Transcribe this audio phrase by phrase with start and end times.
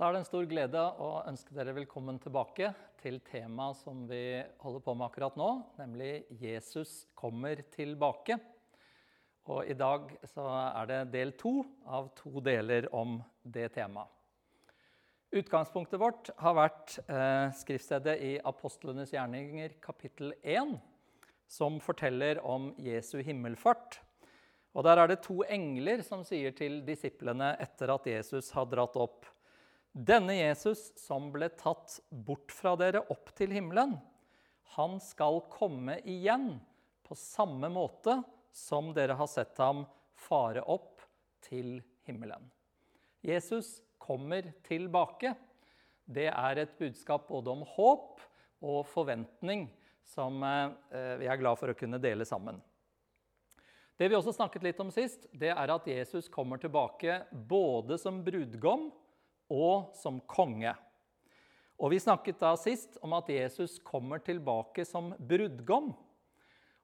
[0.00, 2.70] Da er det en stor glede å ønske dere velkommen tilbake
[3.02, 8.38] til temaet som vi holder på med akkurat nå, nemlig 'Jesus kommer tilbake'.
[9.52, 10.46] Og I dag så
[10.80, 14.08] er det del to av to deler om det temaet.
[15.36, 20.78] Utgangspunktet vårt har vært eh, skriftstedet i Apostlenes gjerninger kapittel 1,
[21.46, 24.00] som forteller om Jesu himmelfart.
[24.72, 28.96] Og Der er det to engler som sier til disiplene etter at Jesus har dratt
[28.96, 29.28] opp
[29.92, 33.96] denne Jesus som ble tatt bort fra dere opp til himmelen,
[34.76, 36.52] han skal komme igjen
[37.06, 38.20] på samme måte
[38.54, 39.82] som dere har sett ham
[40.14, 41.02] fare opp
[41.42, 42.44] til himmelen.
[43.20, 45.34] Jesus kommer tilbake.
[46.04, 48.22] Det er et budskap både om håp
[48.62, 49.66] og forventning
[50.06, 52.58] som eh, vi er glad for å kunne dele sammen.
[53.98, 58.22] Det vi også snakket litt om sist, det er at Jesus kommer tilbake både som
[58.24, 58.88] brudgom
[59.50, 60.72] og som konge.
[61.80, 65.94] Og Vi snakket da sist om at Jesus kommer tilbake som brudgom.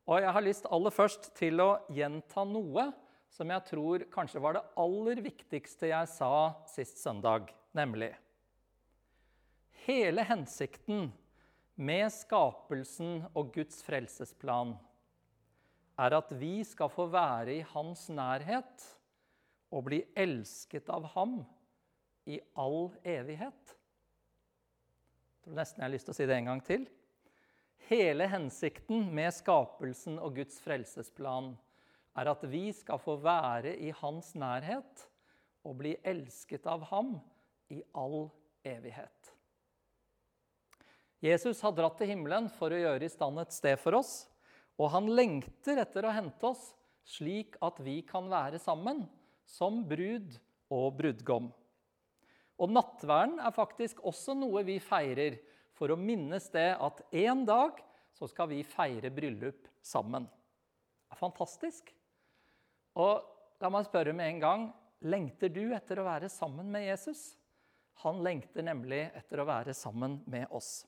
[0.07, 2.91] Og Jeg har lyst aller først til å gjenta noe
[3.33, 6.31] som jeg tror kanskje var det aller viktigste jeg sa
[6.71, 8.15] sist søndag, nemlig
[9.87, 11.11] Hele hensikten
[11.79, 14.73] med skapelsen og Guds frelsesplan
[16.01, 18.87] er at vi skal få være i hans nærhet
[19.71, 21.39] og bli elsket av ham
[22.27, 23.75] i all evighet.
[25.37, 26.87] Jeg tror nesten jeg har lyst til å si det en gang til.
[27.87, 31.53] Hele hensikten med skapelsen og Guds frelsesplan
[32.19, 35.07] er at vi skal få være i hans nærhet
[35.67, 37.17] og bli elsket av ham
[37.71, 38.29] i all
[38.67, 39.33] evighet.
[41.23, 44.27] Jesus har dratt til himmelen for å gjøre i stand et sted for oss,
[44.77, 46.73] og han lengter etter å hente oss
[47.07, 49.05] slik at vi kan være sammen
[49.47, 50.37] som brud
[50.75, 51.49] og brudgom.
[52.57, 55.37] Og nattverden er faktisk også noe vi feirer
[55.77, 57.83] for å minnes det at en dag
[58.17, 60.25] så skal vi feire bryllup sammen.
[60.25, 61.93] Det er fantastisk.
[62.97, 63.21] Og
[63.61, 64.69] la meg spørre med en gang
[65.05, 67.35] lengter du etter å være sammen med Jesus?
[68.05, 70.87] Han lengter nemlig etter å være sammen med oss.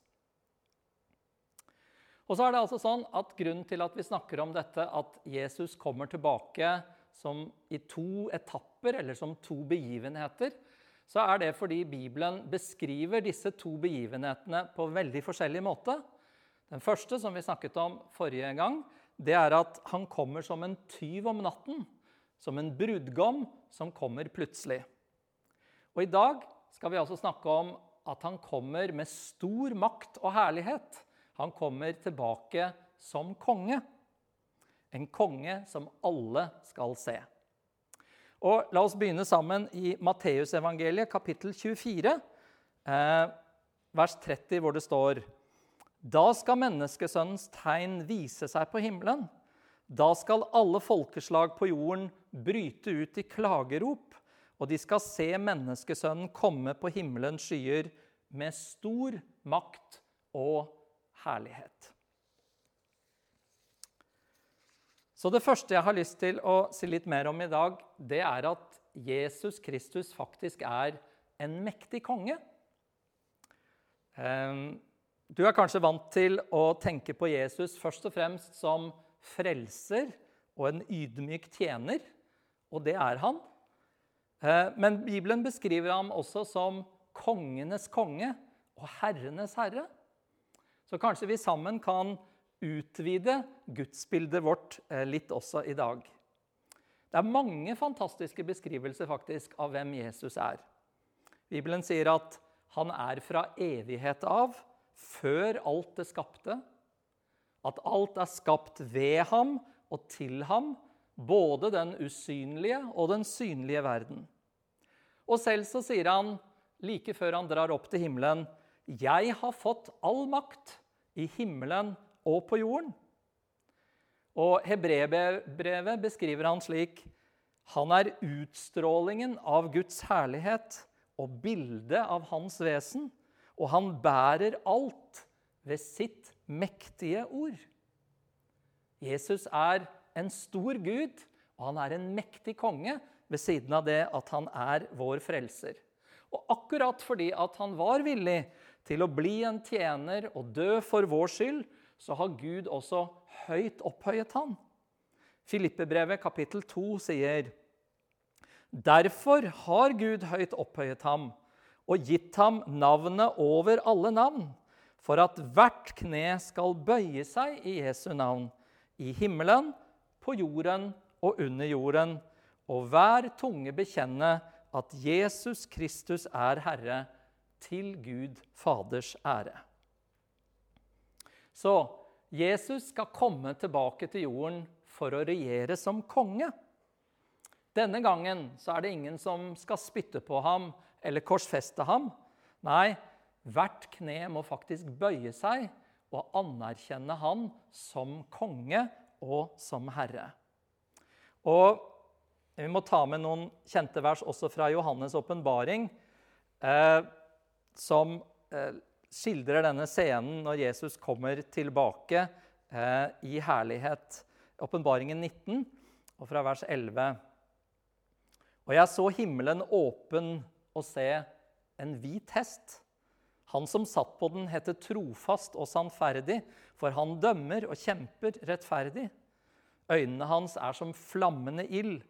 [2.28, 5.20] Og så er det altså sånn at Grunnen til at vi snakker om dette, at
[5.24, 6.74] Jesus kommer tilbake
[7.16, 10.52] som i to etapper, eller som to begivenheter,
[11.08, 15.96] så er det fordi Bibelen beskriver disse to begivenhetene på veldig forskjellig måte.
[16.68, 18.82] Den første, som vi snakket om forrige gang,
[19.16, 21.86] det er at han kommer som en tyv om natten.
[22.38, 24.82] Som en brudgom som kommer plutselig.
[25.96, 26.44] Og I dag
[26.76, 27.72] skal vi altså snakke om
[28.08, 31.00] at han kommer med stor makt og herlighet.
[31.40, 32.68] Han kommer tilbake
[33.00, 33.80] som konge.
[34.92, 37.16] En konge som alle skal se.
[38.38, 42.12] Og La oss begynne sammen i Matteusevangeliet, kapittel 24,
[42.86, 43.24] eh,
[43.98, 45.24] vers 30, hvor det står
[45.98, 49.26] Da skal menneskesønnens tegn vise seg på himmelen.
[49.88, 54.14] Da skal alle folkeslag på jorden bryte ut i klagerop,
[54.60, 57.90] og de skal se menneskesønnen komme på himmelens skyer
[58.30, 59.98] med stor makt
[60.36, 60.70] og
[61.24, 61.97] herlighet.
[65.18, 68.20] Så det første jeg har lyst til å si litt mer om i dag, det
[68.22, 70.94] er at Jesus Kristus faktisk er
[71.42, 72.36] en mektig konge.
[74.14, 74.78] Ehm,
[75.26, 78.92] du er kanskje vant til å tenke på Jesus først og fremst som
[79.34, 80.12] frelser
[80.54, 81.98] og en ydmyk tjener,
[82.70, 83.42] og det er han.
[84.46, 88.30] Ehm, men Bibelen beskriver ham også som kongenes konge
[88.78, 89.88] og herrenes herre.
[90.86, 92.14] Så kanskje vi sammen kan
[92.64, 96.02] utvide gudsbildet vårt eh, litt også i dag.
[97.08, 100.58] Det er mange fantastiske beskrivelser faktisk av hvem Jesus er.
[101.48, 102.36] Bibelen sier at
[102.76, 104.56] han er fra evighet av,
[104.98, 106.58] før alt det skapte.
[107.66, 109.56] At alt er skapt ved ham
[109.88, 110.74] og til ham,
[111.18, 114.26] både den usynlige og den synlige verden.
[115.28, 116.36] Og selv så sier han,
[116.84, 118.46] like før han drar opp til himmelen,
[118.88, 120.78] 'Jeg har fått all makt
[121.16, 121.96] i himmelen
[122.28, 122.92] og på jorden.
[124.38, 127.00] Og hebreerbrevet beskriver han slik
[127.74, 130.78] Han er utstrålingen av Guds herlighet
[131.20, 133.10] og bildet av hans vesen,
[133.58, 135.24] og han bærer alt
[135.66, 137.58] ved sitt mektige ord.
[139.04, 139.84] Jesus er
[140.16, 141.20] en stor Gud,
[141.58, 142.96] og han er en mektig konge
[143.28, 145.76] ved siden av det at han er vår frelser.
[146.32, 148.40] Og akkurat fordi at han var villig
[148.88, 151.62] til å bli en tjener og dø for vår skyld,
[151.98, 153.06] så har Gud også
[153.46, 154.54] høyt opphøyet han.
[155.48, 157.50] Filippebrevet kapittel 2 sier
[158.70, 161.30] Derfor har Gud høyt opphøyet ham
[161.88, 164.48] og gitt ham navnet over alle navn,
[165.00, 168.50] for at hvert kne skal bøye seg i Jesu navn,
[169.00, 169.72] i himmelen,
[170.20, 170.90] på jorden
[171.24, 172.18] og under jorden,
[172.68, 174.34] og hver tunge bekjenne
[174.76, 177.06] at Jesus Kristus er Herre,
[177.58, 179.56] til Gud Faders ære.
[181.58, 181.74] Så
[182.30, 184.62] Jesus skal komme tilbake til jorden
[184.94, 186.50] for å regjere som konge.
[187.74, 190.70] Denne gangen så er det ingen som skal spytte på ham
[191.02, 192.08] eller korsfeste ham.
[192.66, 192.94] Nei,
[193.42, 195.66] hvert kne må faktisk bøye seg
[196.14, 198.86] og anerkjenne han som konge
[199.24, 200.30] og som herre.
[201.48, 201.84] Og
[202.58, 205.84] Vi må ta med noen kjente vers også fra Johannes' åpenbaring,
[206.58, 207.04] eh,
[207.78, 208.16] som
[208.50, 208.74] eh,
[209.12, 212.26] skildrer denne scenen når Jesus kommer tilbake
[212.70, 214.22] eh, i herlighet.
[214.60, 215.64] Åpenbaringen 19,
[216.18, 217.16] og fra vers 11.
[218.68, 220.38] Og jeg så himmelen åpen
[220.76, 221.08] og se
[221.78, 222.80] en hvit hest.
[223.54, 226.42] Han som satt på den, heter trofast og sannferdig,
[226.78, 229.06] for han dømmer og kjemper rettferdig.
[229.88, 232.02] Øynene hans er som flammende ild.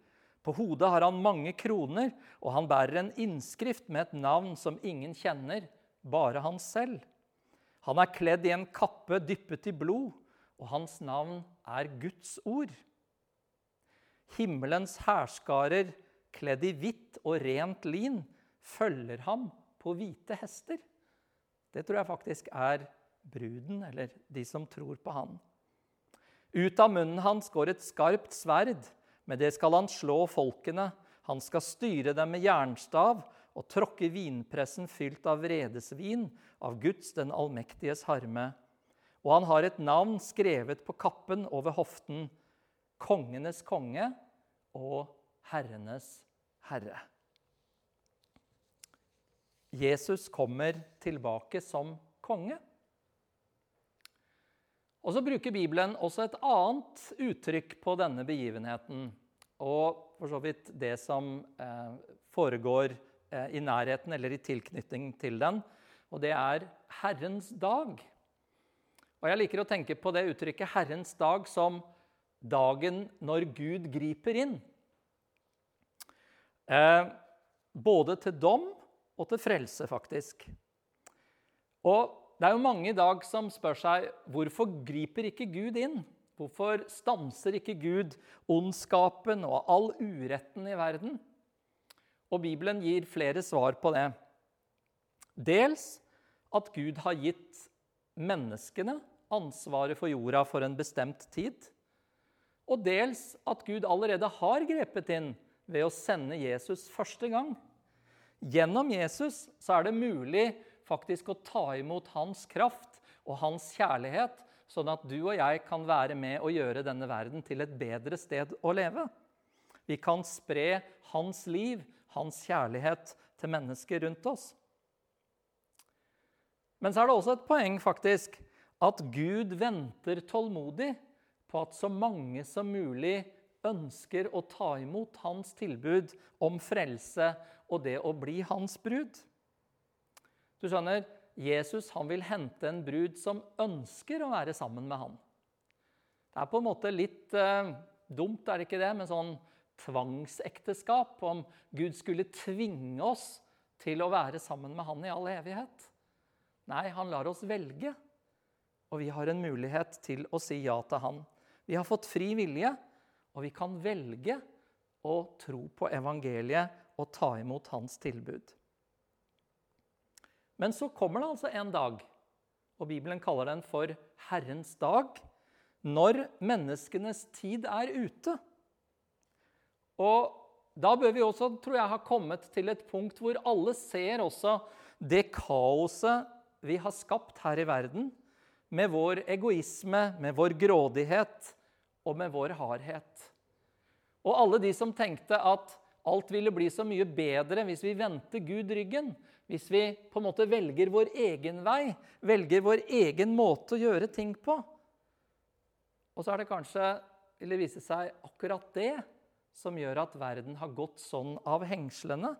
[0.42, 2.10] På hodet har han mange kroner,
[2.42, 5.68] og han bærer en innskrift med et navn som ingen kjenner,
[6.10, 7.00] bare han selv.
[7.86, 10.10] Han er kledd i en kappe dyppet i blod,
[10.58, 12.72] og hans navn er Guds ord.
[14.36, 15.94] Himmelens hærskarer
[16.34, 18.20] kledd i hvitt og rent lin,
[18.60, 19.48] følger ham
[19.80, 20.80] på hvite hester.
[21.72, 22.84] Det tror jeg faktisk er
[23.28, 25.38] bruden, eller de som tror på han.
[26.52, 28.80] Ut av munnen hans går et skarpt sverd.
[29.28, 30.88] Med det skal han slå folkene.
[31.28, 33.20] Han skal styre dem med jernstav
[33.56, 36.28] og tråkke vinpressen fylt av vredesvin,
[36.58, 38.50] av Guds den allmektiges harme.
[39.24, 42.28] Og han har et navn skrevet på kappen over hoften.
[43.02, 44.10] Kongenes konge
[44.78, 45.10] og
[45.50, 46.18] herrenes
[46.70, 46.98] herre.
[49.74, 52.56] Jesus kommer tilbake som konge.
[55.04, 59.08] Og Så bruker Bibelen også et annet uttrykk på denne begivenheten.
[59.62, 61.94] Og for så vidt det som eh,
[62.34, 62.96] foregår
[63.28, 65.60] i nærheten eller i tilknytning til den.
[66.08, 66.64] Og det er
[67.00, 67.98] Herrens dag.
[69.18, 71.82] Og Jeg liker å tenke på det uttrykket 'Herrens dag' som
[72.40, 74.60] dagen når Gud griper inn.
[76.68, 77.04] Eh,
[77.74, 78.68] både til dom
[79.18, 80.46] og til frelse, faktisk.
[81.82, 86.04] Og det er jo mange i dag som spør seg hvorfor griper ikke Gud inn?
[86.38, 88.14] Hvorfor stanser ikke Gud
[88.46, 91.18] ondskapen og all uretten i verden?
[92.28, 94.10] Og Bibelen gir flere svar på det.
[95.34, 95.98] Dels
[96.54, 97.64] at Gud har gitt
[98.18, 98.98] menneskene
[99.32, 101.56] ansvaret for jorda for en bestemt tid.
[102.68, 105.32] Og dels at Gud allerede har grepet inn
[105.68, 107.54] ved å sende Jesus første gang.
[108.38, 110.50] Gjennom Jesus så er det mulig
[110.88, 114.36] faktisk å ta imot hans kraft og hans kjærlighet,
[114.68, 118.16] sånn at du og jeg kan være med og gjøre denne verden til et bedre
[118.20, 119.04] sted å leve.
[119.88, 120.80] Vi kan spre
[121.12, 121.82] hans liv,
[122.18, 124.48] hans kjærlighet, til mennesker rundt oss.
[126.82, 128.38] Men så er det også et poeng faktisk,
[128.82, 130.92] at Gud venter tålmodig
[131.50, 133.22] på at så mange som mulig
[133.66, 137.32] ønsker å ta imot hans tilbud om frelse
[137.68, 139.18] og det å bli hans brud.
[140.58, 141.04] Du skjønner,
[141.38, 145.18] Jesus han vil hente en brud som ønsker å være sammen med han.
[146.34, 147.70] Det er på en måte litt eh,
[148.06, 149.36] dumt, er det ikke det, med sånn
[149.84, 153.38] tvangsekteskap, om Gud skulle tvinge oss
[153.82, 155.88] til å være sammen med han i all evighet.
[156.68, 157.94] Nei, han lar oss velge,
[158.92, 161.22] og vi har en mulighet til å si ja til han.
[161.68, 162.72] Vi har fått fri vilje,
[163.36, 164.38] og vi kan velge
[165.06, 168.54] å tro på evangeliet og ta imot hans tilbud.
[170.58, 172.00] Men så kommer det altså en dag,
[172.78, 173.92] og Bibelen kaller den for
[174.28, 175.20] Herrens dag,
[175.86, 178.34] når menneskenes tid er ute.
[179.98, 180.34] Og
[180.78, 184.60] da bør vi også, tror jeg, ha kommet til et punkt hvor alle ser også
[184.98, 186.28] det kaoset
[186.66, 188.08] vi har skapt her i verden,
[188.68, 191.52] med vår egoisme, med vår grådighet
[192.04, 193.28] og med vår hardhet.
[194.26, 195.72] Og alle de som tenkte at
[196.08, 199.12] alt ville bli så mye bedre hvis vi vendte Gud ryggen,
[199.48, 204.10] hvis vi på en måte velger vår egen vei, velger vår egen måte å gjøre
[204.12, 204.58] ting på.
[206.18, 206.90] Og så er det kanskje,
[207.40, 208.92] vil det vise seg, akkurat det
[209.56, 212.34] som gjør at verden har gått sånn av hengslene.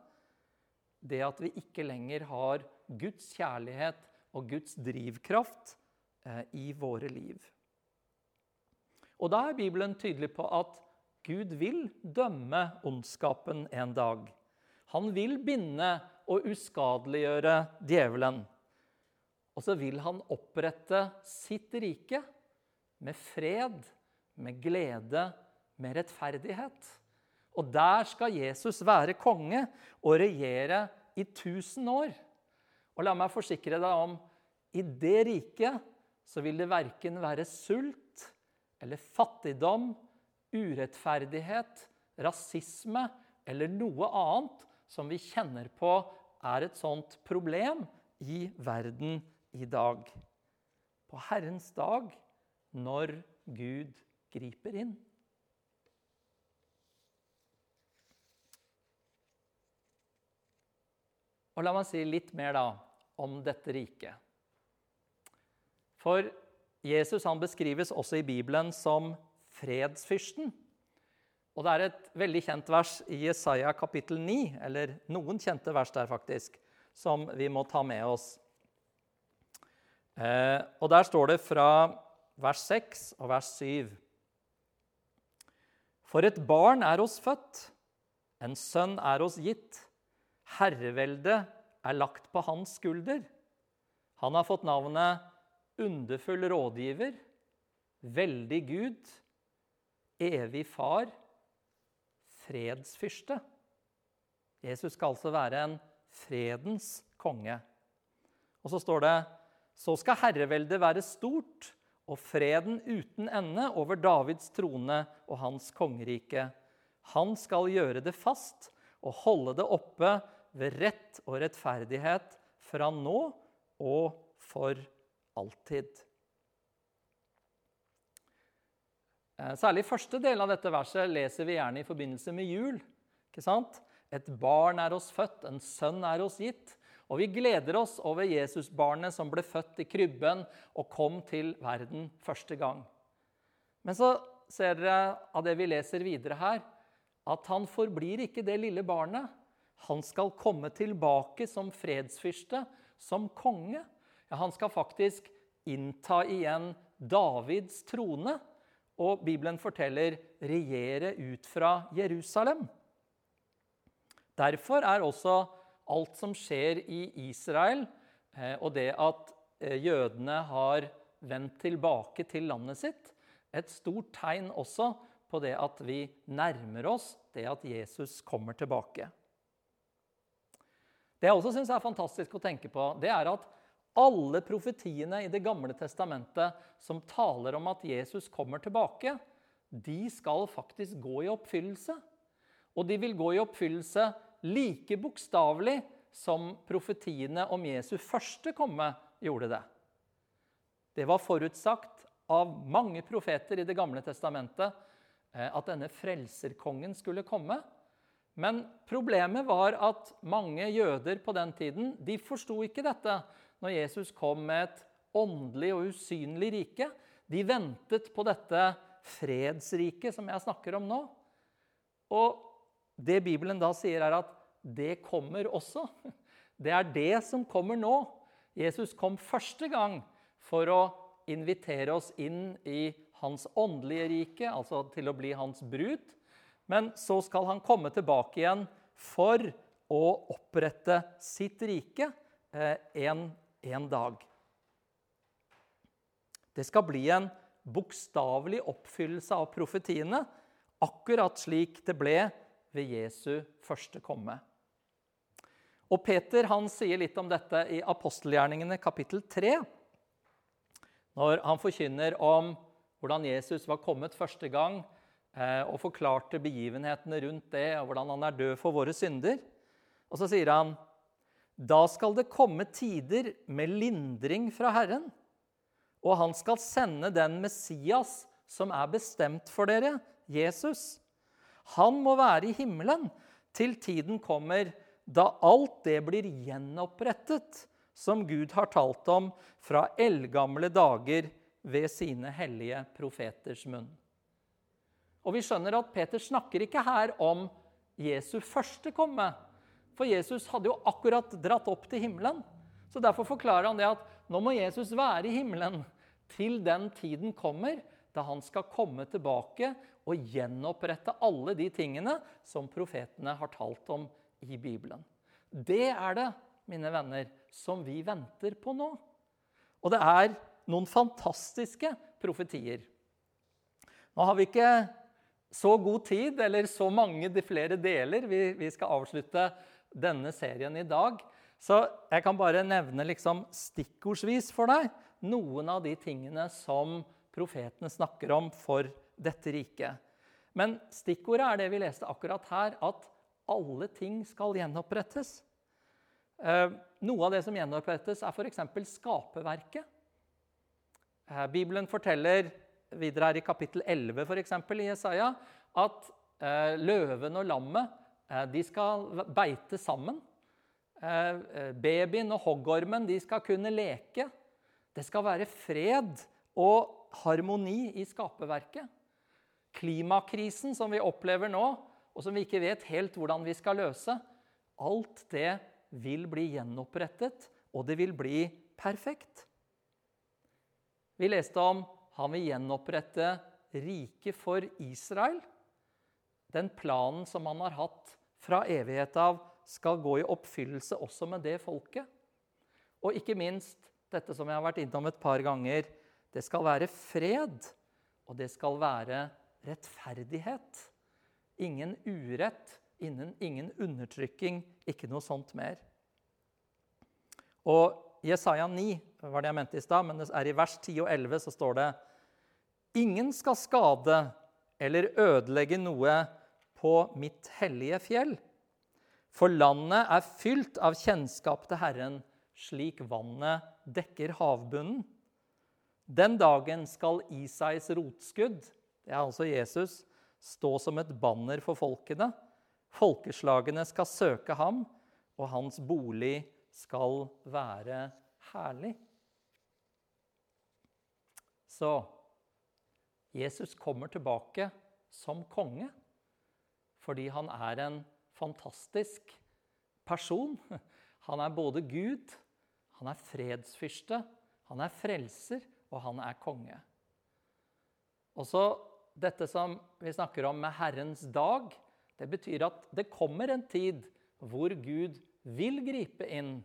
[1.01, 4.01] Det at vi ikke lenger har Guds kjærlighet
[4.37, 5.77] og Guds drivkraft
[6.27, 7.39] eh, i våre liv.
[9.19, 10.79] Og da er Bibelen tydelig på at
[11.27, 14.29] Gud vil dømme ondskapen en dag.
[14.95, 15.99] Han vil binde
[16.31, 17.57] og uskadeliggjøre
[17.89, 18.41] djevelen.
[19.59, 22.23] Og så vil han opprette sitt rike
[23.03, 23.83] med fred,
[24.39, 25.25] med glede,
[25.83, 26.95] med rettferdighet.
[27.59, 29.65] Og der skal Jesus være konge
[30.03, 30.87] og regjere
[31.19, 32.13] i tusen år.
[32.99, 34.17] Og la meg forsikre deg om
[34.77, 35.79] i det riket
[36.29, 38.27] så vil det verken være sult
[38.83, 39.91] eller fattigdom,
[40.55, 41.87] urettferdighet,
[42.21, 43.07] rasisme
[43.49, 45.93] eller noe annet som vi kjenner på
[46.47, 47.83] er et sånt problem
[48.25, 49.19] i verden
[49.57, 50.05] i dag.
[51.09, 52.11] På Herrens dag,
[52.77, 53.15] når
[53.49, 53.93] Gud
[54.33, 54.95] griper inn.
[61.59, 62.69] Og La meg si litt mer da
[63.19, 64.15] om dette riket.
[65.99, 66.23] For
[66.87, 69.17] Jesus han beskrives også i Bibelen som
[69.59, 70.53] fredsfyrsten.
[71.59, 75.91] Og Det er et veldig kjent vers i Jesaja kapittel 9, eller noen kjente vers
[75.91, 76.55] der, faktisk,
[76.95, 78.29] som vi må ta med oss.
[80.15, 81.99] Eh, og Der står det fra
[82.39, 83.91] vers 6 og vers 7.
[86.07, 87.73] For et barn er oss født,
[88.39, 89.88] en sønn er oss gitt.
[90.57, 91.45] Herreveldet
[91.85, 93.21] er lagt på hans skulder.
[94.23, 95.25] Han har fått navnet
[95.79, 97.15] Underfull rådgiver,
[98.01, 99.11] Veldig Gud,
[100.19, 101.11] Evig Far,
[102.47, 103.39] fredsfyrste.
[104.63, 105.77] Jesus skal altså være en
[106.25, 107.59] fredens konge.
[108.65, 109.17] Og så står det
[109.79, 111.73] så skal herreveldet være stort
[112.09, 116.49] og freden uten ende over Davids trone og hans kongerike.
[117.15, 118.73] Han skal gjøre det fast
[119.07, 120.17] og holde det oppe
[120.57, 122.39] ved rett og rettferdighet
[122.71, 123.19] fra nå
[123.79, 124.79] og for
[125.39, 125.91] alltid.
[129.39, 132.81] Eh, særlig første del av dette verset leser vi gjerne i forbindelse med jul.
[133.31, 133.81] ikke sant?
[134.11, 136.75] Et barn er oss født, en sønn er oss gitt.
[137.09, 140.43] Og vi gleder oss over Jesusbarnet som ble født i krybben
[140.77, 142.83] og kom til verden første gang.
[143.85, 144.17] Men så
[144.53, 146.61] ser dere av det vi leser videre her,
[147.29, 149.29] at han forblir ikke det lille barnet.
[149.87, 152.65] Han skal komme tilbake som fredsfyrste,
[152.99, 153.85] som konge.
[154.29, 155.31] Ja, han skal faktisk
[155.69, 158.39] innta igjen Davids trone
[158.99, 162.65] og Bibelen forteller regjere ut fra Jerusalem.
[164.39, 165.41] Derfor er også
[165.89, 167.85] alt som skjer i Israel,
[168.37, 169.33] eh, og det at
[169.63, 173.13] eh, jødene har vendt tilbake til landet sitt,
[173.55, 174.93] et stort tegn også
[175.29, 179.09] på det at vi nærmer oss det at Jesus kommer tilbake.
[181.19, 183.47] Det jeg også syns er fantastisk å tenke på, det er at
[183.99, 189.17] alle profetiene i Det gamle testamentet som taler om at Jesus kommer tilbake,
[189.69, 191.97] de skal faktisk gå i oppfyllelse.
[192.79, 194.05] Og de vil gå i oppfyllelse
[194.47, 195.81] like bokstavelig
[196.15, 198.93] som profetiene om Jesu første komme
[199.25, 199.63] gjorde det.
[200.95, 204.71] Det var forutsagt av mange profeter i Det gamle testamentet
[205.35, 207.59] eh, at denne frelserkongen skulle komme.
[208.39, 213.19] Men problemet var at mange jøder på den tiden de forsto ikke dette
[213.59, 214.85] når Jesus kom med et
[215.19, 216.87] åndelig og usynlig rike.
[217.27, 218.69] De ventet på dette
[219.19, 221.01] fredsriket som jeg snakker om nå.
[222.15, 222.45] Og
[222.99, 224.31] det Bibelen da sier, er at
[224.63, 225.85] det kommer også.
[226.59, 227.97] Det er det som kommer nå.
[228.59, 230.01] Jesus kom første gang
[230.49, 230.81] for å
[231.31, 232.91] invitere oss inn i
[233.21, 236.03] hans åndelige rike, altså til å bli hans brud.
[236.69, 238.67] Men så skal han komme tilbake igjen
[238.99, 239.43] for
[239.89, 242.11] å opprette sitt rike
[242.53, 242.77] eh,
[243.09, 243.31] en
[243.63, 244.19] en dag.
[246.55, 247.29] Det skal bli en
[247.63, 250.23] bokstavelig oppfyllelse av profetiene,
[250.83, 252.19] akkurat slik det ble
[252.75, 254.39] ved Jesu første komme.
[255.89, 259.57] Og Peter han sier litt om dette i apostelgjerningene kapittel 3,
[261.19, 262.53] når han forkynner om
[263.01, 264.83] hvordan Jesus var kommet første gang
[265.39, 269.37] og forklarte begivenhetene rundt det, og hvordan han er død for våre synder.
[270.11, 270.73] Og så sier han
[271.59, 275.09] da skal det komme tider med lindring fra Herren,
[276.07, 279.97] og han skal sende den Messias som er bestemt for dere,
[280.31, 281.01] Jesus.
[281.75, 283.09] Han må være i himmelen
[283.57, 284.71] til tiden kommer
[285.05, 287.65] da alt det blir gjenopprettet
[287.99, 289.33] som Gud har talt om
[289.65, 291.31] fra eldgamle dager
[291.67, 293.89] ved sine hellige profeters munn.
[295.29, 297.45] Og Vi skjønner at Peter snakker ikke her om
[298.01, 299.27] Jesu første komme,
[299.99, 302.41] for Jesus hadde jo akkurat dratt opp til himmelen.
[302.89, 305.83] Så Derfor forklarer han det at nå må Jesus være i himmelen
[306.33, 307.83] til den tiden kommer
[308.17, 309.75] da han skal komme tilbake
[310.09, 312.15] og gjenopprette alle de tingene
[312.47, 314.07] som profetene har talt om
[314.41, 315.03] i Bibelen.
[315.53, 316.29] Det er det,
[316.69, 318.89] mine venner, som vi venter på nå.
[319.85, 320.33] Og det er
[320.69, 322.81] noen fantastiske profetier.
[324.17, 324.71] Nå har vi ikke
[325.51, 328.27] så god tid, eller så mange de flere deler.
[328.29, 329.49] Vi, vi skal avslutte
[329.95, 331.21] denne serien i dag.
[331.59, 331.81] Så
[332.13, 334.91] jeg kan bare nevne liksom stikkordsvis for deg
[335.27, 337.01] noen av de tingene som
[337.35, 338.87] profetene snakker om for
[339.19, 339.99] dette riket.
[340.55, 343.09] Men stikkordet er det vi leste akkurat her, at
[343.49, 345.39] alle ting skal gjenopprettes.
[346.39, 346.71] Eh,
[347.07, 348.61] noe av det som gjenopprettes, er f.eks.
[348.93, 349.87] skaperverket.
[351.29, 352.51] Eh, Bibelen forteller
[352.97, 355.33] videre her i kapittel 11 for eksempel, i Jesaja
[355.79, 357.97] at eh, løven og lammet
[358.53, 360.19] de skal beite sammen.
[361.81, 364.27] Babyen og hoggormen de skal kunne leke.
[364.93, 366.21] Det skal være fred
[366.53, 368.85] og harmoni i skaperverket.
[369.79, 371.65] Klimakrisen som vi opplever nå,
[372.13, 374.17] og som vi ikke vet helt hvordan vi skal løse,
[374.79, 375.59] alt det
[375.91, 378.47] vil bli gjenopprettet, og det vil bli
[378.79, 379.45] perfekt.
[381.19, 381.85] Vi leste om
[382.19, 383.37] han vil gjenopprette
[383.79, 385.39] riket for Israel.
[386.53, 391.43] Den planen som han har hatt fra evighet av, skal gå i oppfyllelse også med
[391.45, 392.07] det folket.
[393.05, 393.77] Og ikke minst
[394.09, 395.85] dette som jeg har vært innom et par ganger.
[396.33, 397.59] Det skal være fred,
[398.25, 399.27] og det skal være
[399.69, 400.83] rettferdighet.
[401.69, 405.77] Ingen urett, ingen undertrykking, ikke noe sånt mer.
[407.69, 408.97] Og Jesaja 9
[409.29, 411.55] var det jeg mente i stad, men det er i vers 10 og 11 så
[411.55, 411.89] står det
[412.99, 414.19] Ingen skal skade
[414.83, 416.15] eller ødelegge noe
[416.79, 418.35] på mitt hellige fjell.
[419.35, 422.19] For landet er fylt av kjennskap til Herren,
[422.59, 425.05] slik vannet dekker havbunnen.
[426.09, 428.63] Den dagen skal Isais rotskudd,
[429.05, 430.01] det er altså Jesus,
[430.41, 432.31] stå som et banner for folkene.
[432.97, 434.83] Folkeslagene skal søke ham,
[435.39, 436.41] og hans bolig
[436.75, 438.09] skal være
[438.51, 438.95] herlig.
[441.69, 442.01] Så
[443.39, 444.71] Jesus kommer tilbake
[445.15, 445.89] som konge
[447.05, 448.03] fordi han er en
[448.37, 449.31] fantastisk
[450.05, 450.59] person.
[451.29, 452.35] Han er både Gud,
[452.99, 454.21] han er fredsfyrste,
[454.69, 456.77] han er frelser, og han er konge.
[458.37, 458.63] Og så
[459.19, 461.73] dette som vi snakker om med Herrens dag,
[462.19, 464.05] det betyr at det kommer en tid
[464.39, 465.17] hvor Gud
[465.59, 466.59] vil gripe inn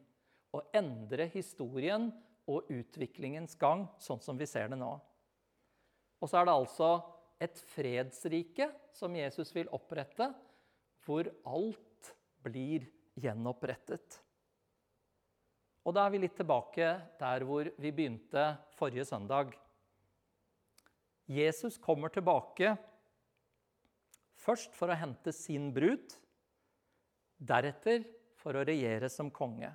[0.54, 2.12] og endre historien
[2.50, 4.92] og utviklingens gang, sånn som vi ser det nå.
[6.24, 6.90] Og så er det altså
[7.44, 10.30] et fredsrike som Jesus vil opprette,
[11.04, 12.14] hvor alt
[12.46, 12.86] blir
[13.20, 14.22] gjenopprettet.
[15.84, 18.46] Og da er vi litt tilbake der hvor vi begynte
[18.78, 19.52] forrige søndag.
[21.28, 22.72] Jesus kommer tilbake
[24.40, 26.16] først for å hente sin brud,
[27.36, 28.04] deretter
[28.40, 29.72] for å regjere som konge.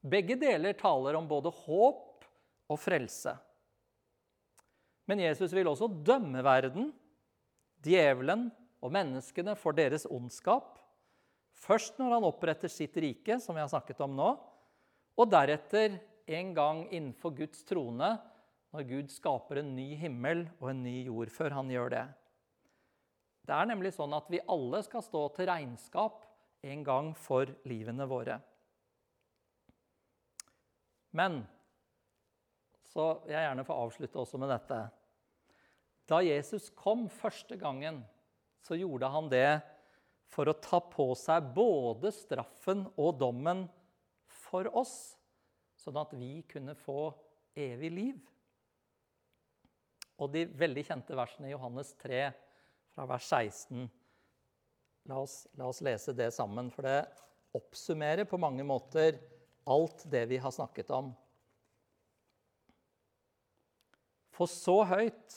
[0.00, 2.24] Begge deler taler om både håp
[2.72, 3.32] og frelse.
[5.10, 6.88] Men Jesus vil også dømme verden,
[7.84, 8.48] djevelen
[8.84, 10.78] og menneskene for deres ondskap.
[11.64, 14.30] Først når han oppretter sitt rike, som vi har snakket om nå,
[15.14, 15.98] og deretter
[16.34, 18.14] en gang innenfor Guds trone,
[18.74, 22.04] når Gud skaper en ny himmel og en ny jord, før han gjør det.
[23.44, 26.24] Det er nemlig sånn at vi alle skal stå til regnskap
[26.64, 28.38] en gang for livene våre.
[31.14, 31.44] Men
[32.94, 34.78] så jeg gjerne får avslutte også med dette.
[36.06, 38.02] Da Jesus kom første gangen,
[38.62, 39.48] så gjorde han det
[40.30, 43.64] for å ta på seg både straffen og dommen
[44.46, 45.16] for oss,
[45.78, 47.10] sånn at vi kunne få
[47.58, 48.22] evig liv.
[50.22, 52.28] Og de veldig kjente versene i Johannes 3,
[52.94, 53.88] fra vers 16
[55.04, 57.02] La oss, la oss lese det sammen, for det
[57.52, 59.18] oppsummerer på mange måter
[59.68, 61.10] alt det vi har snakket om.
[64.34, 65.36] For så høyt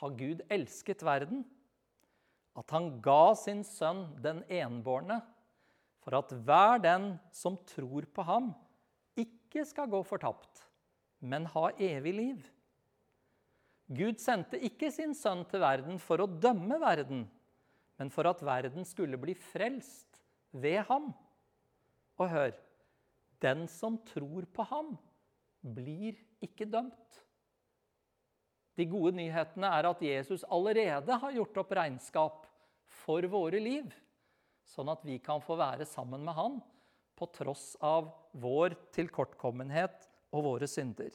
[0.00, 1.44] har Gud elsket verden,
[2.56, 5.20] at han ga sin sønn den enbårne,
[6.00, 8.50] for at hver den som tror på ham,
[9.20, 10.64] ikke skal gå fortapt,
[11.20, 12.40] men ha evig liv.
[13.90, 17.24] Gud sendte ikke sin sønn til verden for å dømme verden,
[18.00, 20.22] men for at verden skulle bli frelst
[20.56, 21.10] ved ham.
[22.16, 22.54] Og hør
[23.42, 24.94] den som tror på ham,
[25.60, 27.20] blir ikke dømt.
[28.80, 32.46] De gode nyhetene er at Jesus allerede har gjort opp regnskap
[33.04, 33.90] for våre liv
[34.70, 36.60] sånn at vi kan få være sammen med Han
[37.18, 38.08] på tross av
[38.40, 41.10] vår tilkortkommenhet og våre synder.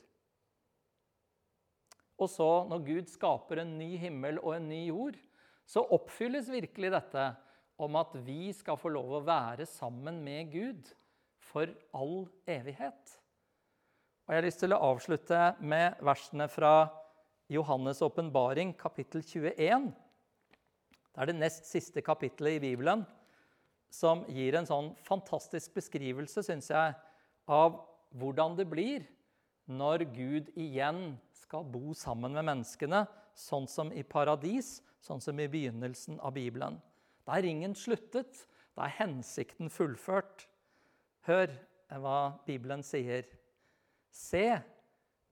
[2.22, 5.18] Og så, når Gud skaper en ny himmel og en ny jord,
[5.66, 7.34] så oppfylles virkelig dette.
[7.78, 10.94] om at vi skal få lov å være sammen med Gud
[11.44, 13.18] for all evighet.
[14.24, 16.88] Og Jeg har lyst til å avslutte med versene fra
[17.52, 19.92] Johannes' åpenbaring, kapittel 21.
[21.14, 23.06] Det er det nest siste kapittelet i Bibelen
[23.94, 26.96] som gir en sånn fantastisk beskrivelse, syns jeg,
[27.48, 27.78] av
[28.18, 29.06] hvordan det blir
[29.66, 33.06] når Gud igjen skal bo sammen med menneskene,
[33.38, 36.82] sånn som i paradis, sånn som i begynnelsen av Bibelen.
[37.26, 38.46] Da er ringen sluttet.
[38.76, 40.46] Da er hensikten fullført.
[41.26, 41.54] Hør
[42.02, 43.26] hva Bibelen sier.
[44.12, 44.60] Se,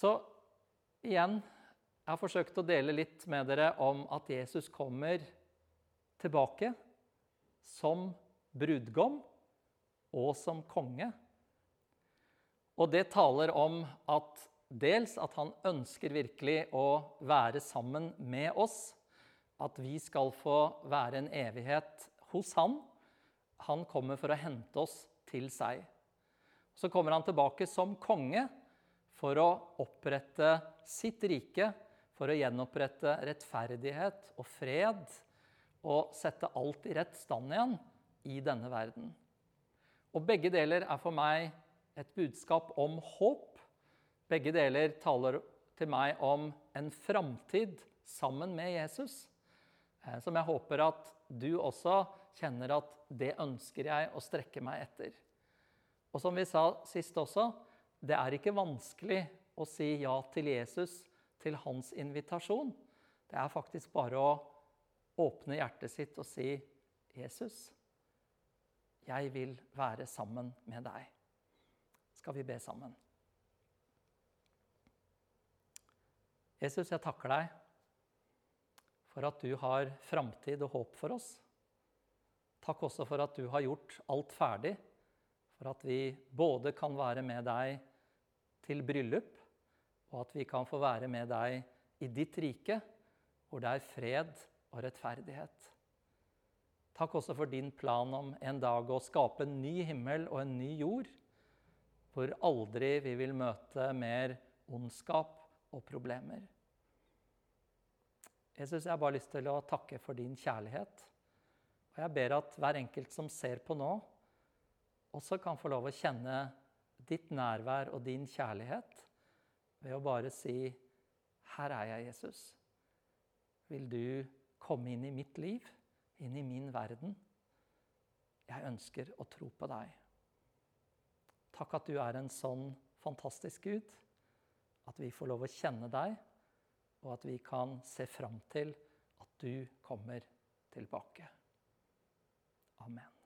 [0.00, 0.14] Så
[1.04, 5.20] igjen Jeg har forsøkt å dele litt med dere om at Jesus kommer
[6.20, 6.72] tilbake
[7.68, 8.08] som
[8.56, 9.18] brudgom
[10.16, 11.06] og som konge.
[12.80, 16.86] Og det taler om at dels at han ønsker virkelig å
[17.20, 18.78] være sammen med oss.
[19.60, 20.58] At vi skal få
[20.90, 22.80] være en evighet hos han.
[23.68, 25.84] Han kommer for å hente oss til seg.
[26.74, 28.48] Så kommer han tilbake som konge
[29.20, 29.48] for å
[29.82, 30.54] opprette
[30.88, 31.70] sitt rike,
[32.16, 35.04] for å gjenopprette rettferdighet og fred
[35.88, 37.76] og sette alt i rett stand igjen
[38.28, 39.08] i denne verden.
[40.16, 41.50] Og begge deler er for meg
[42.00, 43.60] et budskap om håp.
[44.30, 45.40] Begge deler taler
[45.78, 49.22] til meg om en framtid sammen med Jesus,
[50.04, 52.02] eh, som jeg håper at du også
[52.40, 55.14] kjenner at det ønsker jeg å strekke meg etter.
[56.10, 57.48] Og som vi sa sist også,
[58.00, 59.20] det er ikke vanskelig
[59.60, 61.02] å si ja til Jesus,
[61.40, 62.72] til hans invitasjon.
[63.28, 64.32] Det er faktisk bare å
[65.20, 66.56] åpne hjertet sitt og si,
[67.10, 67.72] 'Jesus,
[69.06, 71.06] jeg vil være sammen med deg.
[72.14, 72.94] Skal vi be sammen?
[76.60, 77.48] Jesus, jeg takker deg
[79.10, 81.32] for at du har framtid og håp for oss.
[82.60, 84.74] Takk også for at du har gjort alt ferdig,
[85.56, 87.80] for at vi både kan være med deg
[88.70, 89.34] til bryllup,
[90.14, 91.60] og at vi kan få være med deg
[92.02, 92.78] i ditt rike,
[93.50, 94.30] hvor det er fred
[94.70, 95.70] og rettferdighet.
[96.94, 100.54] Takk også for din plan om en dag å skape en ny himmel og en
[100.58, 101.10] ny jord,
[102.14, 104.36] hvor aldri vi vil møte mer
[104.70, 105.34] ondskap
[105.74, 106.42] og problemer.
[108.58, 111.06] Jesus, jeg har bare lyst til å takke for din kjærlighet.
[111.94, 113.94] Og jeg ber at hver enkelt som ser på nå,
[115.16, 116.42] også kan få lov å kjenne
[117.08, 119.04] ditt nærvær og din kjærlighet
[119.80, 120.70] ved å bare si
[121.56, 122.54] 'Her er jeg, Jesus'.
[123.68, 124.24] Vil du
[124.58, 125.66] komme inn i mitt liv?
[126.20, 127.14] inn i min verden.
[128.50, 129.92] Jeg ønsker å tro på deg.
[131.54, 132.70] Takk at du er en sånn
[133.02, 133.94] fantastisk Gud.
[134.90, 136.16] At vi får lov å kjenne deg,
[137.04, 138.74] og at vi kan se fram til
[139.22, 140.24] at du kommer
[140.72, 141.28] tilbake.
[142.84, 143.19] Amen.